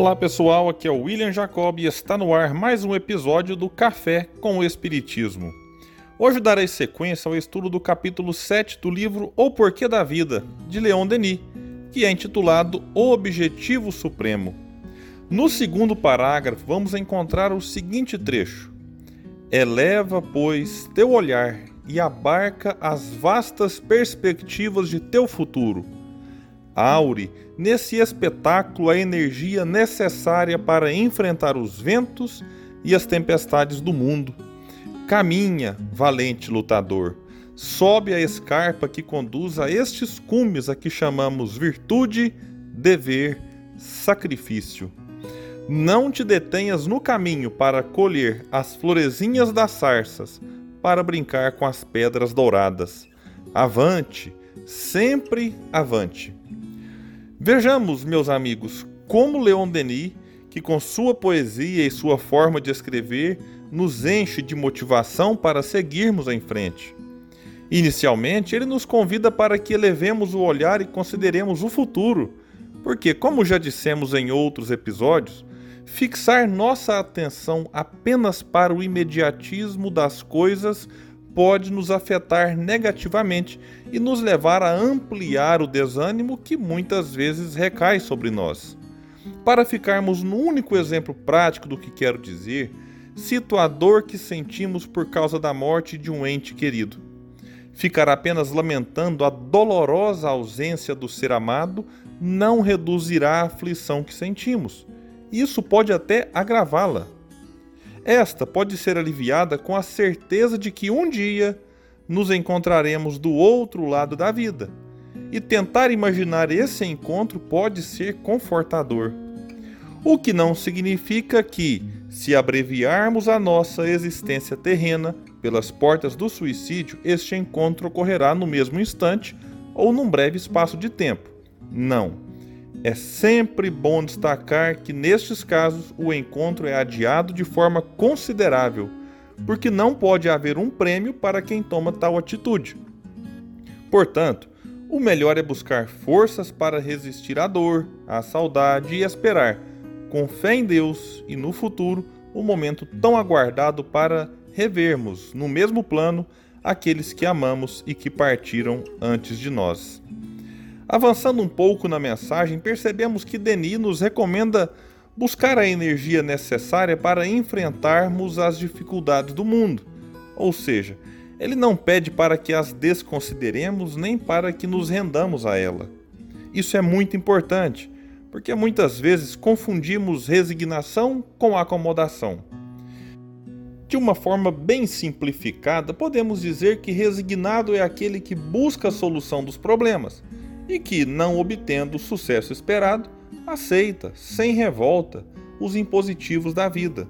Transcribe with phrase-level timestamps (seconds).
[0.00, 3.68] Olá pessoal, aqui é o William Jacob e está no ar mais um episódio do
[3.68, 5.52] Café com o Espiritismo.
[6.18, 10.80] Hoje darei sequência ao estudo do capítulo 7 do livro O Porquê da Vida, de
[10.80, 11.38] Leon Denis,
[11.92, 14.54] que é intitulado O Objetivo Supremo.
[15.28, 18.72] No segundo parágrafo, vamos encontrar o seguinte trecho:
[19.52, 25.99] Eleva, pois, teu olhar e abarca as vastas perspectivas de teu futuro
[26.80, 32.44] aure nesse espetáculo a energia necessária para enfrentar os ventos
[32.82, 34.34] e as tempestades do mundo.
[35.06, 37.16] Caminha, valente lutador,
[37.54, 42.32] sobe a escarpa que conduz a estes cumes a que chamamos virtude,
[42.72, 43.40] dever,
[43.76, 44.90] sacrifício.
[45.68, 50.40] Não te detenhas no caminho para colher as florezinhas das sarças,
[50.80, 53.06] para brincar com as pedras douradas.
[53.54, 54.32] Avante,
[54.64, 56.34] sempre avante.
[57.42, 60.12] Vejamos, meus amigos, como Leon Denis,
[60.50, 63.38] que com sua poesia e sua forma de escrever
[63.72, 66.94] nos enche de motivação para seguirmos em frente.
[67.70, 72.34] Inicialmente, ele nos convida para que elevemos o olhar e consideremos o futuro,
[72.82, 75.42] porque, como já dissemos em outros episódios,
[75.86, 80.86] fixar nossa atenção apenas para o imediatismo das coisas
[81.34, 83.58] pode nos afetar negativamente
[83.92, 88.76] e nos levar a ampliar o desânimo que muitas vezes recai sobre nós.
[89.44, 92.70] Para ficarmos no único exemplo prático do que quero dizer,
[93.14, 96.98] cito a dor que sentimos por causa da morte de um ente querido.
[97.72, 101.84] Ficar apenas lamentando a dolorosa ausência do ser amado
[102.20, 104.86] não reduzirá a aflição que sentimos.
[105.32, 107.06] Isso pode até agravá-la.
[108.04, 111.58] Esta pode ser aliviada com a certeza de que um dia
[112.08, 114.70] nos encontraremos do outro lado da vida.
[115.30, 119.12] E tentar imaginar esse encontro pode ser confortador.
[120.04, 126.98] O que não significa que, se abreviarmos a nossa existência terrena pelas portas do suicídio,
[127.04, 129.36] este encontro ocorrerá no mesmo instante
[129.74, 131.30] ou num breve espaço de tempo.
[131.70, 132.29] Não.
[132.82, 138.88] É sempre bom destacar que nestes casos o encontro é adiado de forma considerável,
[139.44, 142.78] porque não pode haver um prêmio para quem toma tal atitude.
[143.90, 144.48] Portanto,
[144.88, 149.58] o melhor é buscar forças para resistir à dor, à saudade e esperar,
[150.08, 155.84] com fé em Deus e no futuro, o momento tão aguardado para revermos no mesmo
[155.84, 156.26] plano
[156.64, 160.02] aqueles que amamos e que partiram antes de nós.
[160.92, 164.68] Avançando um pouco na mensagem, percebemos que Denis nos recomenda
[165.16, 169.84] buscar a energia necessária para enfrentarmos as dificuldades do mundo.
[170.34, 170.98] Ou seja,
[171.38, 175.88] ele não pede para que as desconsideremos nem para que nos rendamos a ela.
[176.52, 177.88] Isso é muito importante,
[178.28, 182.42] porque muitas vezes confundimos resignação com acomodação.
[183.86, 189.44] De uma forma bem simplificada, podemos dizer que resignado é aquele que busca a solução
[189.44, 190.20] dos problemas
[190.74, 193.10] e que, não obtendo o sucesso esperado,
[193.46, 195.24] aceita, sem revolta,
[195.60, 197.06] os impositivos da vida.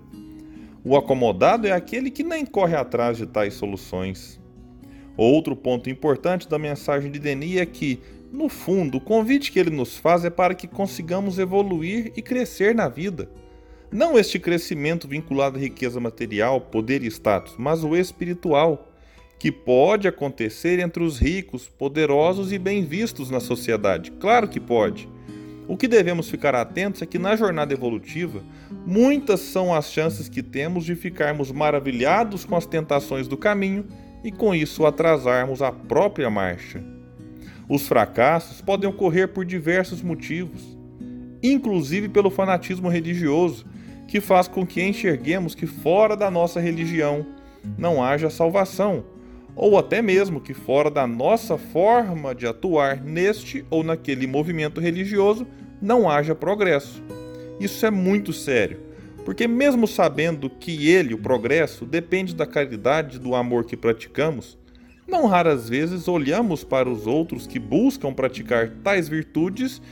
[0.82, 4.40] O acomodado é aquele que nem corre atrás de tais soluções.
[5.16, 8.00] Outro ponto importante da mensagem de Denis é que,
[8.32, 12.74] no fundo, o convite que ele nos faz é para que consigamos evoluir e crescer
[12.74, 13.30] na vida.
[13.92, 18.89] Não este crescimento vinculado à riqueza material, poder e status, mas o espiritual
[19.40, 24.12] que pode acontecer entre os ricos, poderosos e bem vistos na sociedade.
[24.12, 25.08] Claro que pode.
[25.66, 28.42] O que devemos ficar atentos é que na jornada evolutiva,
[28.84, 33.86] muitas são as chances que temos de ficarmos maravilhados com as tentações do caminho
[34.22, 36.84] e com isso atrasarmos a própria marcha.
[37.66, 40.76] Os fracassos podem ocorrer por diversos motivos,
[41.42, 43.64] inclusive pelo fanatismo religioso,
[44.06, 47.24] que faz com que enxerguemos que fora da nossa religião
[47.78, 49.02] não haja salvação
[49.62, 55.46] ou até mesmo que fora da nossa forma de atuar neste ou naquele movimento religioso
[55.82, 57.02] não haja progresso.
[57.60, 58.80] Isso é muito sério,
[59.22, 64.56] porque, mesmo sabendo que ele, o progresso, depende da caridade do amor que praticamos,
[65.06, 69.82] não raras vezes olhamos para os outros que buscam praticar tais virtudes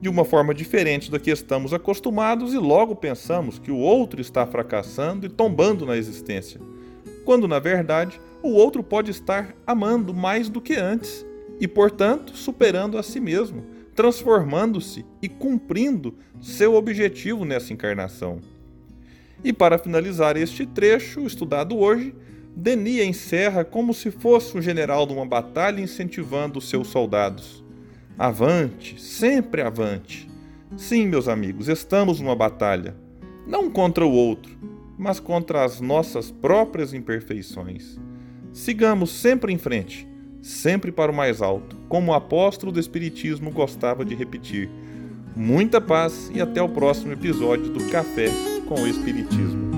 [0.00, 4.46] de uma forma diferente da que estamos acostumados e logo pensamos que o outro está
[4.46, 6.58] fracassando e tombando na existência,
[7.26, 11.26] quando na verdade o outro pode estar amando mais do que antes
[11.60, 13.64] e, portanto, superando a si mesmo,
[13.94, 18.40] transformando-se e cumprindo seu objetivo nessa encarnação.
[19.44, 22.14] E para finalizar este trecho estudado hoje,
[22.54, 27.64] Denis encerra como se fosse um general de uma batalha incentivando os seus soldados.
[28.18, 30.28] Avante, sempre avante.
[30.76, 32.94] Sim, meus amigos, estamos numa batalha.
[33.46, 34.56] Não contra o outro,
[34.98, 37.98] mas contra as nossas próprias imperfeições.
[38.52, 40.06] Sigamos sempre em frente,
[40.42, 44.68] sempre para o mais alto, como o apóstolo do Espiritismo gostava de repetir.
[45.36, 48.28] Muita paz e até o próximo episódio do Café
[48.66, 49.69] com o Espiritismo.